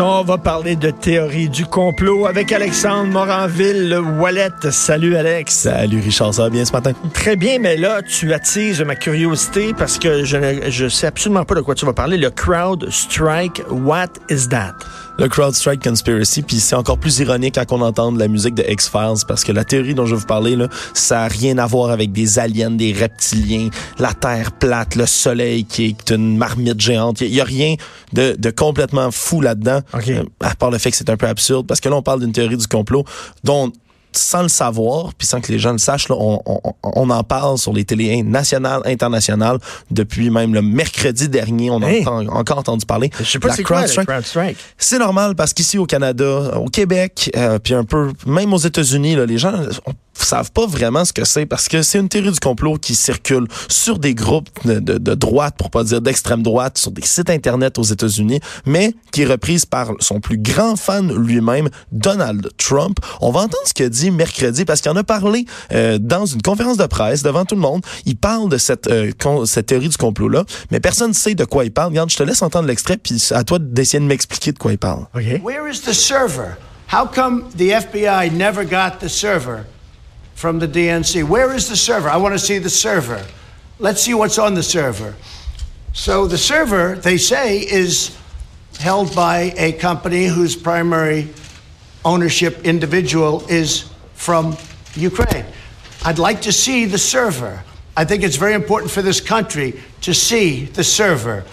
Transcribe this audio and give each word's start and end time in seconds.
On 0.00 0.22
va 0.22 0.38
parler 0.38 0.76
de 0.76 0.90
théorie 0.90 1.48
du 1.48 1.66
complot 1.66 2.26
avec 2.26 2.52
Alexandre 2.52 3.10
Moranville, 3.10 3.88
le 3.88 3.98
Wallet. 3.98 4.50
Salut 4.70 5.16
Alex. 5.16 5.54
Salut 5.54 5.98
Richard, 5.98 6.34
ça 6.34 6.44
va 6.44 6.50
bien 6.50 6.64
ce 6.64 6.72
matin? 6.72 6.92
Très 7.12 7.34
bien, 7.34 7.58
mais 7.58 7.76
là, 7.76 8.00
tu 8.02 8.32
attises 8.32 8.80
ma 8.82 8.94
curiosité 8.94 9.74
parce 9.76 9.98
que 9.98 10.24
je 10.24 10.36
ne 10.36 10.70
je 10.70 10.88
sais 10.88 11.08
absolument 11.08 11.44
pas 11.44 11.56
de 11.56 11.62
quoi 11.62 11.74
tu 11.74 11.84
vas 11.84 11.92
parler. 11.92 12.16
Le 12.16 12.30
crowd 12.30 12.88
strike, 12.90 13.60
what 13.70 14.08
is 14.30 14.48
that? 14.48 14.74
Le 15.18 15.28
CrowdStrike 15.28 15.82
Conspiracy, 15.82 16.42
puis 16.42 16.60
c'est 16.60 16.76
encore 16.76 16.96
plus 16.96 17.18
ironique 17.18 17.56
quand 17.56 17.72
on 17.72 17.80
entend 17.80 18.12
de 18.12 18.20
la 18.20 18.28
musique 18.28 18.54
de 18.54 18.64
X-Files, 18.68 19.26
parce 19.26 19.42
que 19.42 19.50
la 19.50 19.64
théorie 19.64 19.92
dont 19.92 20.06
je 20.06 20.14
vais 20.14 20.20
vous 20.20 20.26
parler, 20.26 20.54
là, 20.54 20.68
ça 20.94 21.16
n'a 21.16 21.28
rien 21.28 21.58
à 21.58 21.66
voir 21.66 21.90
avec 21.90 22.12
des 22.12 22.38
aliens, 22.38 22.70
des 22.70 22.92
reptiliens, 22.92 23.68
la 23.98 24.14
Terre 24.14 24.52
plate, 24.52 24.94
le 24.94 25.06
Soleil 25.06 25.64
qui 25.64 25.86
est 25.86 26.10
une 26.10 26.36
marmite 26.36 26.80
géante. 26.80 27.20
Il 27.20 27.34
y, 27.34 27.40
a 27.40 27.44
rien 27.44 27.74
de, 28.12 28.36
de 28.38 28.50
complètement 28.50 29.10
fou 29.10 29.40
là-dedans, 29.40 29.80
okay. 29.92 30.18
euh, 30.18 30.24
à 30.38 30.54
part 30.54 30.70
le 30.70 30.78
fait 30.78 30.92
que 30.92 30.96
c'est 30.96 31.10
un 31.10 31.16
peu 31.16 31.26
absurde, 31.26 31.66
parce 31.66 31.80
que 31.80 31.88
là, 31.88 31.96
on 31.96 32.02
parle 32.02 32.20
d'une 32.20 32.32
théorie 32.32 32.56
du 32.56 32.68
complot 32.68 33.04
dont 33.42 33.72
sans 34.12 34.42
le 34.42 34.48
savoir, 34.48 35.12
puis 35.14 35.26
sans 35.26 35.40
que 35.40 35.52
les 35.52 35.58
gens 35.58 35.72
le 35.72 35.78
sachent, 35.78 36.08
là, 36.08 36.16
on, 36.18 36.40
on, 36.46 36.60
on, 36.82 37.10
en 37.10 37.22
parle 37.22 37.58
sur 37.58 37.72
les 37.72 37.84
télés 37.84 38.22
nationales, 38.22 38.82
internationales, 38.84 39.58
depuis 39.90 40.30
même 40.30 40.54
le 40.54 40.62
mercredi 40.62 41.28
dernier, 41.28 41.70
on 41.70 41.80
Hey. 41.82 42.04
a 42.04 42.10
encore 42.10 42.58
entendu 42.58 42.84
parler. 42.86 43.10
Je 43.18 43.24
sais 43.24 43.38
pas 43.38 43.52
c'est 43.52 43.62
quoi. 43.62 43.86
C'est 44.76 44.98
normal 44.98 45.34
parce 45.34 45.52
qu'ici 45.52 45.78
au 45.78 45.86
Canada, 45.86 46.58
au 46.58 46.66
Québec, 46.68 47.30
euh, 47.36 47.58
puis 47.58 47.74
un 47.74 47.84
peu 47.84 48.12
même 48.26 48.52
aux 48.52 48.58
États-Unis, 48.58 49.14
là, 49.16 49.26
les 49.26 49.38
gens 49.38 49.52
savent 50.24 50.50
pas 50.52 50.66
vraiment 50.66 51.04
ce 51.04 51.12
que 51.12 51.24
c'est 51.24 51.46
parce 51.46 51.68
que 51.68 51.82
c'est 51.82 51.98
une 51.98 52.08
théorie 52.08 52.32
du 52.32 52.40
complot 52.40 52.76
qui 52.76 52.94
circule 52.94 53.46
sur 53.68 53.98
des 53.98 54.14
groupes 54.14 54.48
de, 54.64 54.78
de, 54.80 54.98
de 54.98 55.14
droite, 55.14 55.54
pour 55.58 55.70
pas 55.70 55.84
dire 55.84 56.00
d'extrême 56.00 56.42
droite, 56.42 56.78
sur 56.78 56.90
des 56.90 57.02
sites 57.02 57.30
internet 57.30 57.78
aux 57.78 57.82
États-Unis, 57.82 58.40
mais 58.66 58.94
qui 59.12 59.22
est 59.22 59.26
reprise 59.26 59.64
par 59.64 59.90
son 60.00 60.20
plus 60.20 60.38
grand 60.38 60.76
fan 60.76 61.12
lui-même, 61.14 61.68
Donald 61.92 62.48
Trump. 62.56 62.98
On 63.20 63.30
va 63.30 63.40
entendre 63.40 63.62
ce 63.66 63.74
qu'il 63.74 63.86
a 63.86 63.88
dit 63.88 64.10
mercredi 64.10 64.64
parce 64.64 64.80
qu'il 64.80 64.90
en 64.90 64.96
a 64.96 65.04
parlé 65.04 65.44
euh, 65.72 65.98
dans 65.98 66.26
une 66.26 66.42
conférence 66.42 66.76
de 66.76 66.86
presse 66.86 67.22
devant 67.22 67.44
tout 67.44 67.54
le 67.54 67.60
monde. 67.60 67.82
Il 68.06 68.16
parle 68.16 68.48
de 68.48 68.58
cette, 68.58 68.88
euh, 68.88 69.12
con- 69.20 69.46
cette 69.46 69.66
théorie 69.66 69.88
du 69.88 69.96
complot-là, 69.96 70.44
mais 70.70 70.80
personne 70.80 71.08
ne 71.10 71.14
sait 71.14 71.34
de 71.34 71.44
quoi 71.44 71.64
il 71.64 71.72
parle. 71.72 71.88
Regarde, 71.90 72.10
je 72.10 72.16
te 72.16 72.22
laisse 72.22 72.42
entendre 72.42 72.68
l'extrait, 72.68 72.96
puis 72.96 73.22
à 73.30 73.44
toi 73.44 73.58
d'essayer 73.60 74.00
de 74.00 74.04
m'expliquer 74.04 74.52
de 74.52 74.58
quoi 74.58 74.72
il 74.72 74.78
parle. 74.78 75.06
OK. 75.14 75.40
Where 75.42 75.68
is 75.70 75.80
the 75.82 75.92
server? 75.92 76.56
How 76.92 77.06
come 77.06 77.44
the 77.56 77.70
FBI 77.70 78.30
never 78.32 78.64
got 78.64 78.98
the 79.00 79.08
server? 79.08 79.64
From 80.38 80.60
the 80.60 80.68
DNC? 80.68 81.24
Where 81.24 81.52
is 81.52 81.68
the 81.68 81.74
server? 81.74 82.08
I 82.08 82.16
want 82.16 82.32
to 82.32 82.38
see 82.38 82.58
the 82.58 82.70
server. 82.70 83.26
Let's 83.80 84.00
see 84.00 84.14
what's 84.14 84.38
on 84.38 84.54
the 84.54 84.62
server. 84.62 85.16
So 85.92 86.28
the 86.28 86.38
server, 86.38 86.94
they 86.94 87.16
say, 87.16 87.58
is 87.58 88.16
held 88.78 89.16
by 89.16 89.52
a 89.56 89.72
company 89.72 90.26
whose 90.26 90.54
primary 90.54 91.28
ownership 92.04 92.64
individual 92.64 93.44
is 93.48 93.90
from 94.14 94.56
Ukraine. 94.94 95.44
I'd 96.04 96.20
like 96.20 96.42
to 96.42 96.52
see 96.52 96.84
the 96.84 96.98
server. 96.98 97.64
I 97.96 98.04
think 98.04 98.22
it's 98.22 98.36
very 98.36 98.54
important 98.54 98.92
for 98.92 99.02
this 99.02 99.20
country 99.20 99.80
to 100.02 100.14
see 100.14 100.66
the 100.66 100.84
server. 100.84 101.44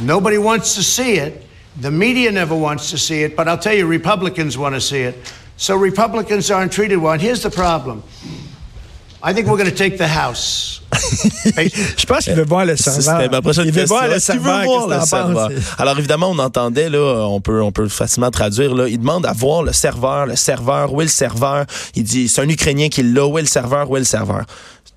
Nobody 0.00 0.38
wants 0.38 0.74
to 0.74 0.82
see 0.82 1.18
it. 1.18 1.46
The 1.80 1.92
media 1.92 2.32
never 2.32 2.56
wants 2.56 2.90
to 2.90 2.98
see 2.98 3.22
it, 3.22 3.36
but 3.36 3.46
I'll 3.46 3.56
tell 3.56 3.74
you, 3.74 3.86
Republicans 3.86 4.58
want 4.58 4.74
to 4.74 4.80
see 4.80 5.02
it. 5.02 5.32
So 5.56 5.76
Republicans 5.76 6.50
aren't 6.50 6.72
treated 6.72 6.98
well. 6.98 7.12
And 7.12 7.22
here's 7.22 7.42
the 7.42 7.50
problem. 7.50 8.02
I 9.22 9.32
think 9.32 9.48
we're 9.48 9.56
going 9.56 9.70
to 9.70 9.74
take 9.74 9.96
the 9.98 10.06
House. 10.06 10.82
Je 11.96 12.06
pense 12.06 12.24
qu'il 12.24 12.34
veut 12.34 12.44
voir 12.44 12.64
le 12.64 12.76
serveur. 12.76 13.30
Ma 13.30 13.42
prochaine 13.42 13.64
Il 13.66 13.72
veut 13.72 13.84
voir 13.86 14.06
le 14.08 14.18
serveur. 14.18 14.64
voir 14.64 14.88
le 14.88 15.04
serveur? 15.04 15.50
Alors 15.78 15.98
évidemment, 15.98 16.30
on 16.30 16.38
entendait 16.38 16.88
là, 16.88 17.26
on 17.26 17.40
peut 17.40 17.60
on 17.62 17.72
peut 17.72 17.88
facilement 17.88 18.30
traduire 18.30 18.74
là. 18.74 18.86
Il 18.88 18.98
demande 18.98 19.26
à 19.26 19.32
voir 19.32 19.62
le 19.62 19.72
serveur, 19.72 20.26
le 20.26 20.36
serveur, 20.36 20.92
où 20.92 21.00
est 21.00 21.04
le 21.04 21.10
serveur? 21.10 21.66
Il 21.94 22.04
dit 22.04 22.28
c'est 22.28 22.42
un 22.42 22.48
Ukrainien 22.48 22.88
qui 22.88 23.02
l'a, 23.02 23.26
où 23.26 23.38
est 23.38 23.42
le 23.42 23.48
serveur, 23.48 23.90
où 23.90 23.96
est 23.96 24.00
le 24.00 24.06
serveur? 24.06 24.44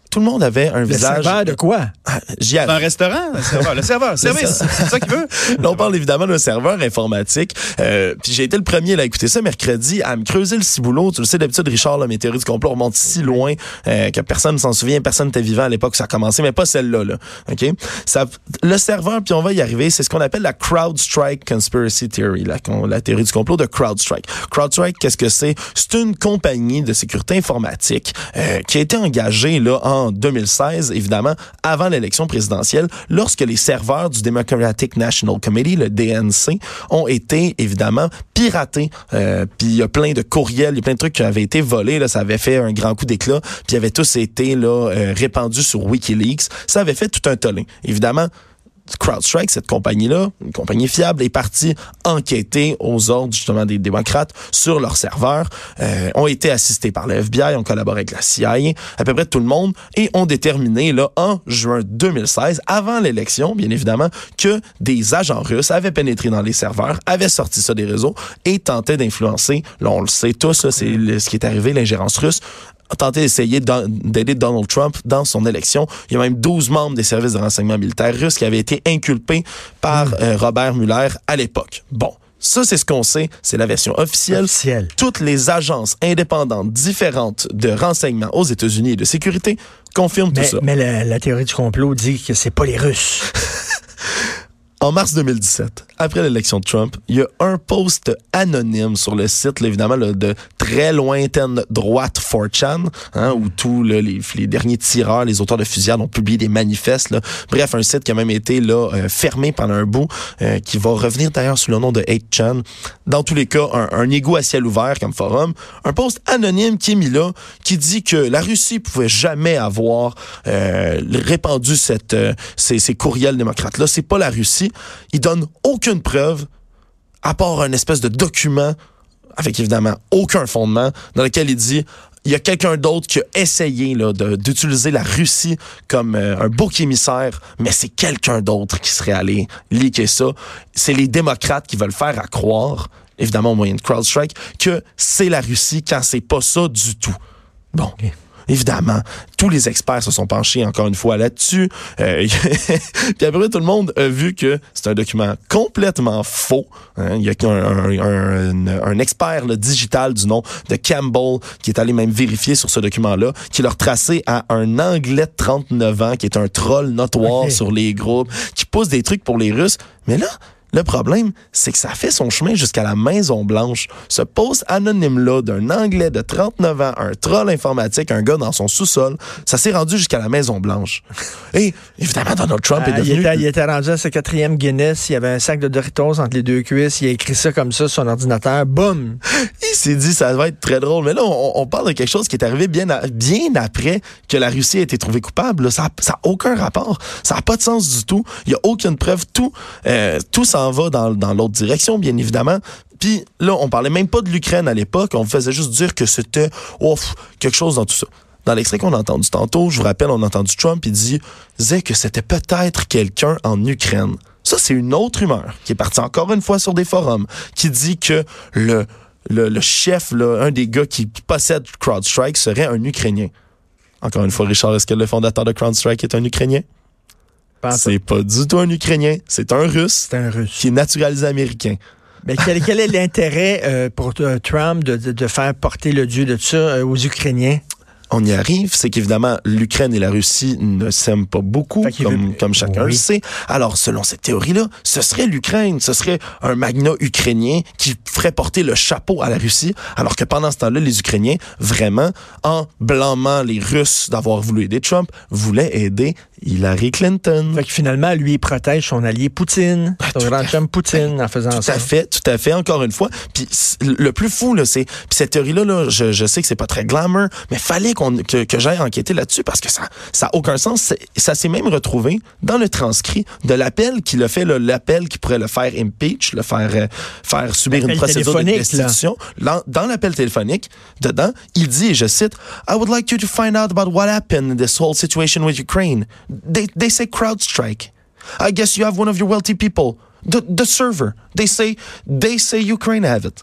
Tout 0.09 0.19
le 0.19 0.25
monde 0.25 0.41
avait 0.43 0.69
un 0.69 0.79
Le 0.79 0.85
visage. 0.85 1.23
serveur 1.23 1.45
de 1.45 1.53
quoi? 1.53 1.91
J'y 2.39 2.57
Un 2.57 2.77
restaurant, 2.77 3.31
le 3.33 3.41
serveur, 3.41 3.75
le 3.75 3.81
serveur, 3.81 4.17
service, 4.17 4.63
c'est 4.77 4.89
ça 4.89 4.99
qu'il 4.99 5.11
veut. 5.11 5.27
Là, 5.59 5.69
on 5.69 5.75
parle 5.75 5.95
évidemment 5.95 6.25
d'un 6.25 6.37
serveur 6.39 6.81
informatique. 6.81 7.55
Euh, 7.79 8.15
puis 8.23 8.33
j'ai 8.33 8.43
été 8.43 8.57
le 8.57 8.63
premier 8.63 8.95
là, 8.95 9.03
à 9.03 9.05
écouter 9.05 9.27
ça 9.27 9.41
mercredi, 9.41 10.01
à 10.01 10.15
me 10.15 10.23
creuser 10.23 10.57
le 10.57 10.63
ciboulot. 10.63 11.11
Tu 11.11 11.21
le 11.21 11.25
sais, 11.27 11.37
d'habitude, 11.37 11.67
Richard, 11.67 11.97
là, 11.99 12.07
mes 12.07 12.17
théories 12.17 12.39
du 12.39 12.45
complot 12.45 12.71
remontent 12.71 12.95
si 12.97 13.21
loin 13.21 13.53
euh, 13.87 14.09
que 14.09 14.21
personne 14.21 14.53
ne 14.53 14.59
s'en 14.59 14.73
souvient, 14.73 14.99
personne 15.01 15.27
n'était 15.27 15.41
vivant 15.41 15.63
à 15.63 15.69
l'époque 15.69 15.93
où 15.93 15.97
ça 15.97 16.05
a 16.05 16.07
commencé, 16.07 16.41
mais 16.41 16.51
pas 16.51 16.65
celle-là. 16.65 17.03
Là, 17.03 17.17
OK? 17.51 17.65
Ça, 18.05 18.25
le 18.63 18.77
serveur, 18.77 19.21
puis 19.23 19.33
on 19.33 19.41
va 19.43 19.53
y 19.53 19.61
arriver, 19.61 19.89
c'est 19.91 20.01
ce 20.03 20.09
qu'on 20.09 20.21
appelle 20.21 20.41
la 20.41 20.53
CrowdStrike 20.53 21.47
Conspiracy 21.47 22.09
Theory, 22.09 22.45
la, 22.45 22.57
la 22.87 23.01
théorie 23.01 23.23
du 23.23 23.31
complot 23.31 23.57
de 23.57 23.65
CrowdStrike. 23.65 24.25
CrowdStrike, 24.49 24.97
qu'est-ce 24.99 25.17
que 25.17 25.29
c'est? 25.29 25.55
C'est 25.75 25.93
une 25.95 26.15
compagnie 26.15 26.81
de 26.81 26.93
sécurité 26.93 27.37
informatique 27.37 28.13
euh, 28.37 28.61
qui 28.67 28.79
a 28.79 28.81
été 28.81 28.97
engagée 28.97 29.59
là, 29.59 29.79
en 29.85 29.98
2016, 30.11 30.91
évidemment, 30.91 31.35
avant 31.63 31.89
l'élection 31.89 32.27
présidentielle, 32.27 32.87
lorsque 33.09 33.41
les 33.41 33.55
serveurs 33.55 34.09
du 34.09 34.21
Democratic 34.21 34.97
National 34.97 35.39
Committee, 35.39 35.75
le 35.75 35.89
DNC, 35.89 36.59
ont 36.89 37.07
été 37.07 37.55
évidemment 37.57 38.09
piratés. 38.33 38.89
Euh, 39.13 39.45
puis 39.57 39.67
il 39.67 39.75
y 39.75 39.81
a 39.81 39.87
plein 39.87 40.13
de 40.13 40.21
courriels, 40.21 40.75
il 40.75 40.77
y 40.77 40.79
a 40.79 40.83
plein 40.83 40.93
de 40.93 40.97
trucs 40.97 41.13
qui 41.13 41.23
avaient 41.23 41.43
été 41.43 41.61
volés. 41.61 41.99
Là, 41.99 42.07
ça 42.07 42.19
avait 42.19 42.37
fait 42.37 42.57
un 42.57 42.71
grand 42.71 42.95
coup 42.95 43.05
d'éclat. 43.05 43.41
Puis 43.41 43.73
ils 43.73 43.75
avaient 43.75 43.91
tous 43.91 44.15
été 44.15 44.55
là 44.55 44.89
euh, 44.89 45.13
répandus 45.15 45.63
sur 45.63 45.85
WikiLeaks. 45.85 46.49
Ça 46.67 46.81
avait 46.81 46.95
fait 46.95 47.09
tout 47.09 47.27
un 47.29 47.35
tollé. 47.35 47.65
Évidemment, 47.83 48.27
CrowdStrike, 48.97 49.51
cette 49.51 49.67
compagnie-là, 49.67 50.29
une 50.43 50.51
compagnie 50.51 50.87
fiable, 50.87 51.21
est 51.23 51.29
partie 51.29 51.75
enquêter 52.05 52.75
aux 52.79 53.09
ordres 53.09 53.33
justement 53.33 53.65
des 53.65 53.77
démocrates 53.77 54.31
sur 54.51 54.79
leurs 54.79 54.97
serveurs, 54.97 55.49
euh, 55.79 56.09
ont 56.15 56.27
été 56.27 56.49
assistés 56.51 56.91
par 56.91 57.07
le 57.07 57.15
FBI, 57.15 57.55
ont 57.55 57.63
collaboré 57.63 57.99
avec 57.99 58.11
la 58.11 58.21
CIA, 58.21 58.55
à 58.97 59.03
peu 59.03 59.13
près 59.13 59.25
tout 59.25 59.39
le 59.39 59.45
monde, 59.45 59.73
et 59.95 60.09
ont 60.13 60.25
déterminé 60.25 60.91
là 60.93 61.09
en 61.15 61.39
juin 61.47 61.81
2016, 61.83 62.61
avant 62.67 62.99
l'élection, 62.99 63.55
bien 63.55 63.69
évidemment, 63.69 64.09
que 64.37 64.59
des 64.79 65.13
agents 65.13 65.41
russes 65.41 65.71
avaient 65.71 65.91
pénétré 65.91 66.29
dans 66.29 66.41
les 66.41 66.53
serveurs, 66.53 66.99
avaient 67.05 67.29
sorti 67.29 67.61
ça 67.61 67.73
des 67.73 67.85
réseaux 67.85 68.15
et 68.45 68.59
tentaient 68.59 68.97
d'influencer, 68.97 69.63
là 69.81 69.89
on 69.91 70.01
le 70.01 70.07
sait 70.07 70.33
tous, 70.33 70.69
c'est 70.69 70.85
le- 70.85 71.19
ce 71.19 71.29
qui 71.29 71.35
est 71.35 71.45
arrivé, 71.45 71.73
l'ingérence 71.73 72.17
russe, 72.17 72.39
tenté 72.97 73.21
d'essayer 73.21 73.59
d'aider 73.59 74.35
Donald 74.35 74.67
Trump 74.67 74.97
dans 75.05 75.25
son 75.25 75.45
élection. 75.45 75.87
Il 76.09 76.13
y 76.13 76.17
a 76.17 76.19
même 76.19 76.35
12 76.35 76.69
membres 76.69 76.95
des 76.95 77.03
services 77.03 77.33
de 77.33 77.37
renseignement 77.39 77.77
militaire 77.77 78.15
russes 78.15 78.35
qui 78.37 78.45
avaient 78.45 78.59
été 78.59 78.81
inculpés 78.85 79.43
par 79.81 80.07
euh, 80.21 80.37
Robert 80.37 80.73
Mueller 80.75 81.09
à 81.27 81.35
l'époque. 81.35 81.83
Bon. 81.91 82.13
Ça, 82.41 82.63
c'est 82.63 82.77
ce 82.77 82.85
qu'on 82.85 83.03
sait. 83.03 83.29
C'est 83.41 83.57
la 83.57 83.65
version 83.65 83.93
officielle. 83.99 84.45
Officielle. 84.45 84.87
Toutes 84.95 85.19
les 85.19 85.49
agences 85.49 85.97
indépendantes 86.01 86.71
différentes 86.71 87.49
de 87.53 87.69
renseignement 87.69 88.29
aux 88.31 88.45
États-Unis 88.45 88.91
et 88.91 88.95
de 88.95 89.03
sécurité 89.03 89.57
confirment 89.93 90.31
Mais, 90.33 90.43
tout 90.43 90.51
ça. 90.51 90.59
mais 90.63 90.77
la, 90.77 91.03
la 91.03 91.19
théorie 91.19 91.43
du 91.43 91.53
complot 91.53 91.95
dit 91.95 92.17
que 92.17 92.33
c'est 92.33 92.51
pas 92.51 92.65
les 92.65 92.77
Russes. 92.77 93.23
En 94.81 94.93
mars 94.93 95.13
2017, 95.13 95.87
après 95.97 96.21
l'élection 96.23 96.61
de 96.61 96.63
Trump, 96.63 96.95
il 97.09 97.17
y 97.17 97.21
a 97.21 97.27
un 97.41 97.57
post 97.57 98.15
anonyme 98.31 98.95
sur 98.95 99.13
le 99.13 99.27
site, 99.27 99.59
là, 99.59 99.67
évidemment, 99.67 99.97
là, 99.97 100.13
de 100.13 100.35
très 100.69 100.93
lointaine 100.93 101.63
droite 101.69 102.19
4chan, 102.19 102.87
hein, 103.13 103.33
où 103.33 103.49
tous 103.49 103.83
là, 103.83 104.01
les, 104.01 104.19
les 104.35 104.47
derniers 104.47 104.77
tireurs, 104.77 105.25
les 105.25 105.41
auteurs 105.41 105.57
de 105.57 105.63
fusillades 105.63 105.99
ont 105.99 106.07
publié 106.07 106.37
des 106.37 106.47
manifestes. 106.47 107.09
là. 107.09 107.21
Bref, 107.49 107.73
un 107.73 107.81
site 107.81 108.03
qui 108.03 108.11
a 108.11 108.13
même 108.13 108.29
été 108.29 108.61
là 108.61 108.89
euh, 108.93 109.09
fermé 109.09 109.51
pendant 109.51 109.73
un 109.73 109.85
bout, 109.85 110.07
euh, 110.41 110.59
qui 110.59 110.77
va 110.77 110.91
revenir 110.91 111.31
d'ailleurs 111.31 111.57
sous 111.57 111.71
le 111.71 111.79
nom 111.79 111.91
de 111.91 112.01
8chan. 112.01 112.61
Dans 113.07 113.23
tous 113.23 113.33
les 113.35 113.47
cas, 113.47 113.67
un, 113.73 113.89
un 113.91 114.09
égout 114.09 114.35
à 114.35 114.43
ciel 114.43 114.65
ouvert 114.65 114.99
comme 114.99 115.13
forum. 115.13 115.53
Un 115.85 115.93
post 115.93 116.21
anonyme 116.27 116.77
qui 116.77 116.91
est 116.91 116.95
mis 116.95 117.09
là, 117.09 117.31
qui 117.63 117.77
dit 117.77 118.03
que 118.03 118.17
la 118.17 118.41
Russie 118.41 118.79
pouvait 118.79 119.09
jamais 119.09 119.57
avoir 119.57 120.15
euh, 120.47 121.01
répandu 121.11 121.75
cette, 121.75 122.13
euh, 122.13 122.33
ces, 122.55 122.77
ces 122.79 122.93
courriels 122.93 123.37
démocrates-là. 123.37 123.87
C'est 123.87 124.03
pas 124.03 124.19
la 124.19 124.29
Russie. 124.29 124.71
Il 125.13 125.19
donne 125.19 125.47
aucune 125.63 126.01
preuve, 126.01 126.45
à 127.23 127.33
part 127.33 127.61
un 127.61 127.71
espèce 127.71 128.01
de 128.01 128.07
document 128.07 128.75
avec 129.37 129.59
évidemment 129.59 129.95
aucun 130.11 130.45
fondement, 130.45 130.91
dans 131.15 131.23
lequel 131.23 131.49
il 131.49 131.55
dit 131.55 131.85
il 132.25 132.31
y 132.31 132.35
a 132.35 132.39
quelqu'un 132.39 132.77
d'autre 132.77 133.07
qui 133.07 133.19
a 133.19 133.23
essayé 133.35 133.95
là, 133.95 134.11
d'utiliser 134.13 134.91
la 134.91 135.03
Russie 135.03 135.57
comme 135.87 136.15
euh, 136.15 136.37
un 136.39 136.49
bouc 136.49 136.79
émissaire, 136.81 137.39
mais 137.59 137.71
c'est 137.71 137.89
quelqu'un 137.89 138.41
d'autre 138.41 138.79
qui 138.79 138.91
serait 138.91 139.13
allé 139.13 139.47
liquer 139.71 140.05
ça. 140.05 140.25
C'est 140.73 140.93
les 140.93 141.07
démocrates 141.07 141.65
qui 141.65 141.77
veulent 141.77 141.93
faire 141.93 142.19
à 142.19 142.27
croire, 142.27 142.89
évidemment 143.17 143.53
au 143.53 143.55
moyen 143.55 143.75
de 143.75 143.81
CrowdStrike, 143.81 144.35
que 144.59 144.83
c'est 144.97 145.29
la 145.29 145.41
Russie 145.41 145.81
quand 145.81 146.01
c'est 146.03 146.21
pas 146.21 146.41
ça 146.41 146.67
du 146.67 146.97
tout. 146.97 147.15
Bon. 147.73 147.91
Évidemment, 148.49 148.99
tous 149.37 149.47
les 149.49 149.69
experts 149.69 150.03
se 150.03 150.11
sont 150.11 150.27
penchés 150.27 150.65
encore 150.65 150.87
une 150.87 150.95
fois 150.95 151.15
là-dessus. 151.17 151.69
Euh, 151.99 152.25
puis 153.17 153.25
après, 153.27 153.49
tout 153.49 153.59
le 153.59 153.65
monde 153.65 153.93
a 153.95 154.07
vu 154.07 154.33
que 154.35 154.59
c'est 154.73 154.87
un 154.87 154.93
document 154.93 155.35
complètement 155.49 156.23
faux. 156.23 156.65
hein. 156.97 157.15
Il 157.15 157.21
y 157.23 157.29
a 157.29 157.33
un, 157.43 157.47
un- 157.49 157.99
un- 157.99 158.67
un- 158.67 158.81
un 158.83 158.99
expert 158.99 159.45
là, 159.45 159.55
digital 159.55 160.13
du 160.13 160.27
nom 160.27 160.43
de 160.69 160.75
Campbell 160.75 161.39
qui 161.61 161.71
est 161.71 161.79
allé 161.79 161.93
même 161.93 162.09
vérifier 162.11 162.55
sur 162.55 162.69
ce 162.69 162.79
document-là, 162.79 163.33
qui 163.51 163.61
l'a 163.61 163.69
retracé 163.69 164.23
à 164.25 164.45
un 164.49 164.79
Anglais 164.79 165.25
de 165.25 165.31
39 165.37 166.01
ans 166.01 166.15
qui 166.17 166.25
est 166.25 166.37
un 166.37 166.47
troll 166.47 166.89
notoire 166.89 167.51
sur 167.51 167.71
les 167.71 167.93
groupes, 167.93 168.29
qui 168.55 168.65
pousse 168.65 168.89
des 168.89 169.03
trucs 169.03 169.23
pour 169.23 169.37
les 169.37 169.51
Russes. 169.51 169.77
Mais 170.07 170.17
là, 170.17 170.27
le 170.73 170.83
problème, 170.83 171.31
c'est 171.51 171.71
que 171.71 171.77
ça 171.77 171.89
fait 171.89 172.11
son 172.11 172.29
chemin 172.29 172.53
jusqu'à 172.55 172.83
la 172.83 172.95
Maison 172.95 173.43
Blanche. 173.43 173.87
Ce 174.07 174.21
post 174.21 174.63
anonyme-là 174.67 175.41
d'un 175.41 175.69
Anglais 175.69 176.09
de 176.11 176.21
39 176.21 176.81
ans, 176.81 176.93
un 176.97 177.11
troll 177.19 177.49
informatique, 177.49 178.11
un 178.11 178.21
gars 178.21 178.37
dans 178.37 178.51
son 178.51 178.67
sous-sol, 178.67 179.17
ça 179.45 179.57
s'est 179.57 179.71
rendu 179.71 179.97
jusqu'à 179.97 180.19
la 180.19 180.29
Maison 180.29 180.59
Blanche. 180.59 181.03
Et 181.53 181.73
évidemment, 181.97 182.35
Donald 182.35 182.61
Trump 182.61 182.87
est 182.87 182.91
Ah, 182.93 182.99
il, 182.99 183.05
devenu... 183.05 183.19
était, 183.21 183.35
il 183.37 183.45
était 183.47 183.65
rendu 183.65 183.89
à 183.89 183.97
sa 183.97 184.09
quatrième 184.09 184.57
Guinness. 184.57 185.09
Il 185.09 185.13
y 185.13 185.15
avait 185.15 185.29
un 185.29 185.39
sac 185.39 185.59
de 185.59 185.67
Doritos 185.67 186.19
entre 186.19 186.35
les 186.35 186.43
deux 186.43 186.61
cuisses. 186.61 187.01
Il 187.01 187.07
a 187.07 187.11
écrit 187.11 187.35
ça 187.35 187.51
comme 187.51 187.71
ça 187.71 187.87
sur 187.87 188.03
son 188.03 188.07
ordinateur. 188.07 188.65
Boum! 188.65 189.17
Il 189.71 189.75
s'est 189.75 189.95
dit, 189.95 190.13
ça 190.13 190.33
va 190.33 190.47
être 190.47 190.59
très 190.59 190.79
drôle. 190.79 191.05
Mais 191.05 191.13
là, 191.13 191.21
on, 191.23 191.51
on 191.55 191.65
parle 191.67 191.87
de 191.87 191.91
quelque 191.93 192.09
chose 192.09 192.27
qui 192.27 192.35
est 192.35 192.43
arrivé 192.43 192.67
bien, 192.67 192.89
à- 192.89 193.07
bien 193.07 193.49
après 193.55 194.01
que 194.27 194.37
la 194.37 194.49
Russie 194.49 194.77
a 194.79 194.81
été 194.81 194.97
trouvée 194.97 195.21
coupable. 195.21 195.65
là. 195.65 195.71
Ça 195.71 195.83
n'a 196.07 196.19
aucun 196.23 196.55
rapport. 196.55 196.97
Ça 197.23 197.35
n'a 197.35 197.41
pas 197.41 197.55
de 197.57 197.61
sens 197.61 197.97
du 197.97 198.05
tout. 198.05 198.23
Il 198.45 198.49
n'y 198.49 198.55
a 198.55 198.59
aucune 198.63 198.95
preuve. 198.97 199.25
Tout, 199.33 199.51
euh, 199.87 200.19
tout 200.31 200.45
s'en 200.59 200.71
va 200.71 200.89
dans, 200.89 201.33
l'autre 201.33 201.53
direction, 201.53 201.99
bien 201.99 202.15
évidemment. 202.17 202.59
Puis 202.99 203.23
là, 203.39 203.55
on 203.59 203.69
parlait 203.69 203.89
même 203.89 204.07
pas 204.07 204.21
de 204.21 204.29
l'Ukraine 204.29 204.67
à 204.67 204.73
l'époque. 204.73 205.11
On 205.13 205.25
faisait 205.25 205.51
juste 205.51 205.71
dire 205.71 205.95
que 205.95 206.05
c'était 206.05 206.49
ouf, 206.81 207.15
quelque 207.39 207.55
chose 207.55 207.75
dans 207.75 207.85
tout 207.85 207.95
ça. 207.95 208.07
Dans 208.45 208.53
l'extrait 208.53 208.77
qu'on 208.77 208.93
a 208.93 208.97
entendu 208.97 209.29
tantôt, 209.29 209.69
je 209.69 209.77
vous 209.77 209.83
rappelle, 209.83 210.09
on 210.09 210.21
a 210.23 210.25
entendu 210.25 210.55
Trump, 210.55 210.85
il 210.85 210.91
dit, 210.91 211.21
disait 211.57 211.81
que 211.81 211.93
c'était 211.93 212.21
peut-être 212.21 212.87
quelqu'un 212.87 213.37
en 213.43 213.63
Ukraine. 213.65 214.15
Ça, 214.43 214.57
c'est 214.57 214.73
une 214.73 214.93
autre 214.93 215.19
rumeur 215.19 215.53
qui 215.63 215.73
est 215.73 215.75
partie 215.75 215.99
encore 215.99 216.31
une 216.33 216.41
fois 216.41 216.59
sur 216.59 216.73
des 216.73 216.85
forums, 216.85 217.27
qui 217.55 217.69
dit 217.69 217.97
que 217.97 218.23
le, 218.53 218.85
chef, 219.61 220.13
un 220.13 220.51
des 220.51 220.67
gars 220.67 220.85
qui 220.85 221.05
possède 221.05 221.65
CrowdStrike 221.79 222.37
serait 222.37 222.65
un 222.65 222.83
Ukrainien. 222.83 223.27
Encore 224.01 224.23
une 224.23 224.31
fois, 224.31 224.47
Richard, 224.47 224.73
est-ce 224.75 224.87
que 224.87 224.93
le 224.93 225.05
fondateur 225.05 225.45
de 225.45 225.51
CrowdStrike 225.51 226.03
est 226.03 226.15
un 226.15 226.23
Ukrainien? 226.23 226.61
C'est 227.71 227.99
pas 227.99 228.21
du 228.23 228.47
tout 228.47 228.57
un 228.59 228.69
Ukrainien, 228.69 229.17
c'est 229.27 229.51
un 229.51 229.67
Russe 229.67 230.07
C'est 230.09 230.17
un 230.17 230.29
russe. 230.29 230.51
qui 230.59 230.67
est 230.69 230.71
naturalisé 230.71 231.25
américain. 231.27 231.75
Mais 232.25 232.35
quel, 232.35 232.61
quel 232.61 232.79
est 232.79 232.87
l'intérêt 232.87 233.61
euh, 233.63 233.89
pour 233.93 234.13
euh, 234.19 234.39
Trump 234.39 234.83
de, 234.83 234.97
de- 234.97 235.11
de 235.13 235.27
faire 235.27 235.53
porter 235.55 235.91
le 235.93 236.05
dieu 236.05 236.25
de 236.25 236.35
ça 236.37 236.57
euh, 236.57 236.85
aux 236.85 236.97
Ukrainiens? 236.97 237.59
On 238.11 238.23
y 238.25 238.31
arrive, 238.33 238.73
c'est 238.75 238.89
qu'évidemment, 238.89 239.37
l'Ukraine 239.45 239.93
et 239.93 239.99
la 239.99 240.09
Russie 240.09 240.57
ne 240.59 240.89
s'aiment 240.91 241.27
pas 241.27 241.41
beaucoup, 241.41 241.85
comme, 242.03 242.29
veut- 242.29 242.33
comme 242.39 242.53
chacun 242.53 242.83
Oui. 242.85 242.91
le 242.91 242.97
sait. 242.97 243.21
Alors, 243.47 243.77
selon 243.77 244.03
cette 244.03 244.21
théorie-là, 244.21 244.67
ce 244.83 245.01
serait 245.01 245.27
l'Ukraine, 245.27 245.79
ce 245.79 245.93
serait 245.93 246.19
un 246.41 246.55
magnat 246.55 246.93
ukrainien 246.99 247.61
qui 247.77 247.95
ferait 248.11 248.31
porter 248.31 248.63
le 248.63 248.75
chapeau 248.75 249.21
à 249.21 249.29
la 249.29 249.37
Russie, 249.37 249.73
alors 249.95 250.15
que 250.15 250.23
pendant 250.23 250.51
ce 250.51 250.57
temps-là, 250.57 250.79
les 250.79 250.99
Ukrainiens, 250.99 251.35
vraiment, 251.59 252.11
en 252.43 252.65
blâmant 252.79 253.43
les 253.43 253.59
Russes 253.59 254.09
d'avoir 254.09 254.41
voulu 254.41 254.63
aider 254.63 254.81
Trump, 254.81 255.09
voulaient 255.29 255.77
aider 255.77 256.15
Hillary 256.41 256.91
Clinton. 256.91 257.51
Fait 257.55 257.63
que 257.63 257.71
finalement, 257.71 258.13
lui, 258.13 258.33
il 258.33 258.39
protège 258.39 258.87
son 258.89 259.03
allié 259.03 259.29
Poutine, 259.29 259.95
son 260.13 260.19
tout 260.19 260.25
grand 260.27 260.43
chum 260.45 260.67
Poutine, 260.67 261.21
en 261.21 261.27
faisant 261.27 261.49
Tout 261.51 261.61
ça. 261.61 261.73
à 261.73 261.79
fait, 261.79 262.07
tout 262.09 262.29
à 262.29 262.37
fait, 262.37 262.53
encore 262.53 262.83
une 262.83 262.91
fois. 262.91 263.09
Puis 263.33 263.47
le 263.81 264.11
plus 264.11 264.29
fou, 264.29 264.55
là, 264.55 264.65
c'est... 264.65 264.85
Puis 264.85 264.95
cette 265.11 265.31
théorie-là, 265.31 265.65
là, 265.65 265.89
je, 265.89 266.11
je 266.11 266.25
sais 266.25 266.41
que 266.41 266.47
c'est 266.47 266.55
pas 266.55 266.67
très 266.67 266.85
glamour, 266.85 267.27
mais 267.51 267.57
fallait 267.57 267.93
qu'on, 267.99 268.15
que, 268.17 268.45
que 268.45 268.59
j'aille 268.59 268.79
enquêter 268.79 269.13
là-dessus 269.13 269.43
parce 269.43 269.59
que 269.59 269.69
ça 269.69 269.89
ça 270.13 270.27
a 270.27 270.35
aucun 270.35 270.57
sens. 270.57 270.93
Ça 271.17 271.35
s'est 271.35 271.49
même 271.49 271.67
retrouvé 271.67 272.19
dans 272.41 272.57
le 272.57 272.69
transcrit 272.69 273.25
de 273.43 273.53
l'appel 273.53 274.01
qu'il 274.01 274.23
a 274.23 274.27
fait, 274.27 274.45
là, 274.45 274.57
l'appel 274.57 275.09
qui 275.09 275.17
pourrait 275.17 275.39
le 275.39 275.47
faire 275.47 275.71
impeach, 275.77 276.33
le 276.33 276.41
faire, 276.41 276.69
euh, 276.73 276.87
faire 277.23 277.55
subir 277.55 277.87
une 277.87 277.97
procédure 277.97 278.33
de 278.33 278.39
là. 278.39 278.57
destitution. 278.57 279.17
Dans, 279.39 279.61
dans 279.67 279.85
l'appel 279.85 280.15
téléphonique, 280.15 280.69
dedans, 281.01 281.31
il 281.55 281.67
dit, 281.67 281.87
et 281.87 281.93
je 281.93 282.07
cite, 282.07 282.33
I 282.69 282.75
would 282.75 282.89
like 282.89 283.11
you 283.11 283.17
to 283.17 283.27
find 283.27 283.55
out 283.55 283.71
about 283.71 283.91
what 283.91 284.07
happened 284.07 284.51
in 284.51 284.55
this 284.55 284.79
whole 284.79 284.95
situation 284.95 285.43
with 285.43 285.59
Ukraine. 285.59 286.05
They, 286.29 286.67
they 286.77 286.89
say 286.89 287.05
CrowdStrike. 287.05 287.91
I 288.39 288.51
guess 288.51 288.77
you 288.77 288.85
have 288.85 288.97
one 288.97 289.09
of 289.09 289.17
your 289.17 289.27
wealthy 289.27 289.55
people. 289.55 289.97
The, 290.23 290.41
the 290.41 290.65
server. 290.65 291.15
They 291.35 291.47
say, 291.47 291.77
they 292.05 292.37
say 292.37 292.59
Ukraine 292.59 293.03
have 293.03 293.25
it. 293.25 293.41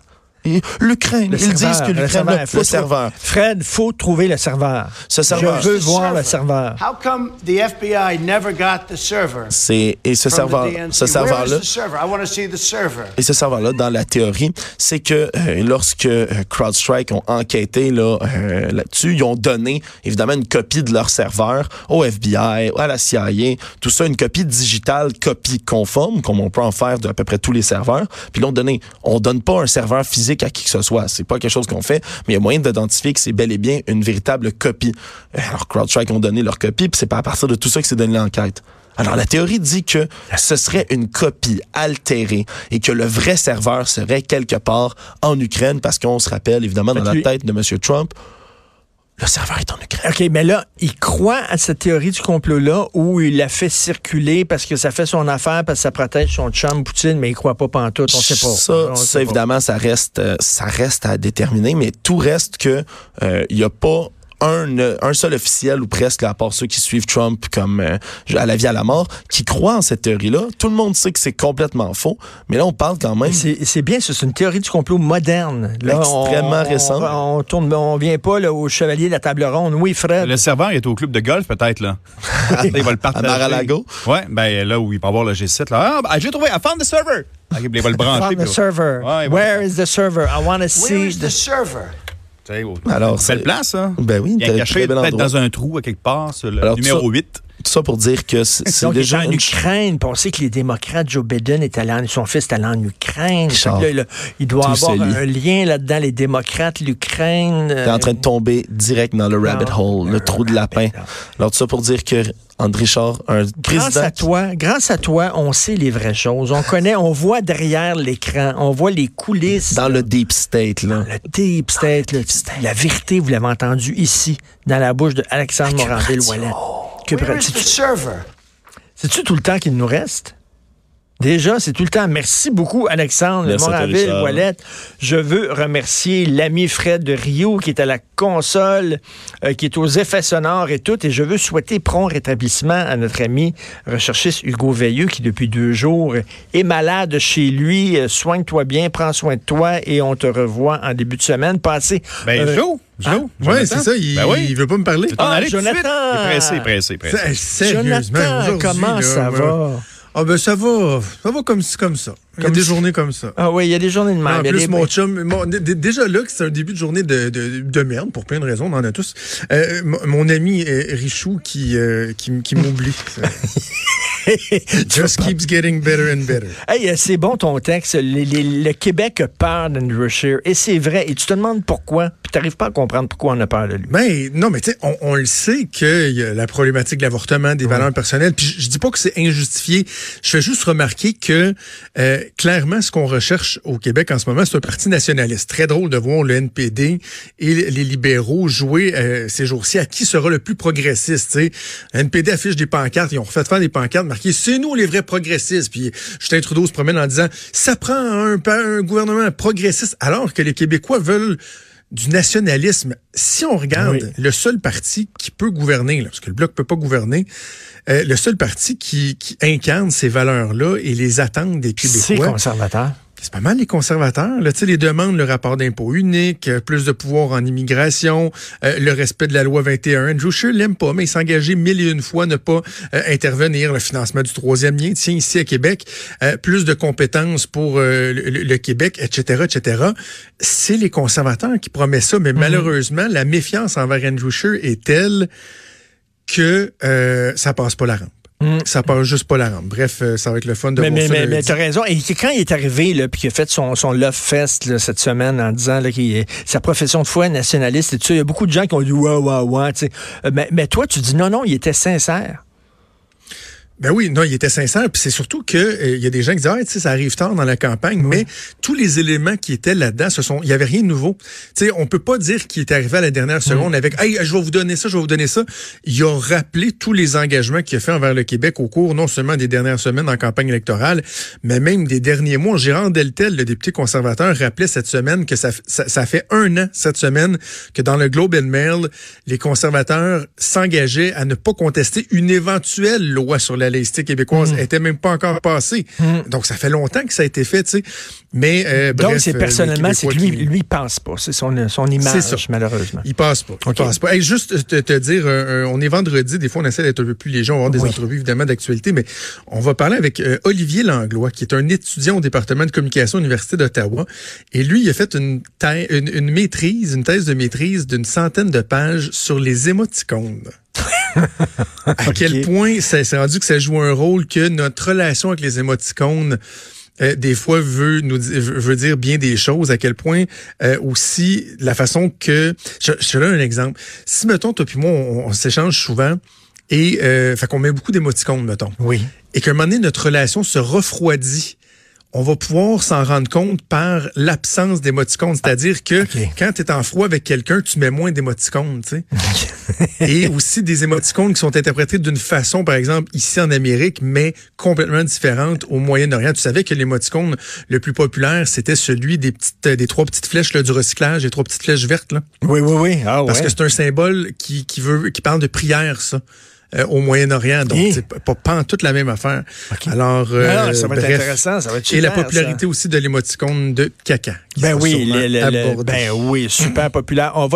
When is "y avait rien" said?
270.49-270.81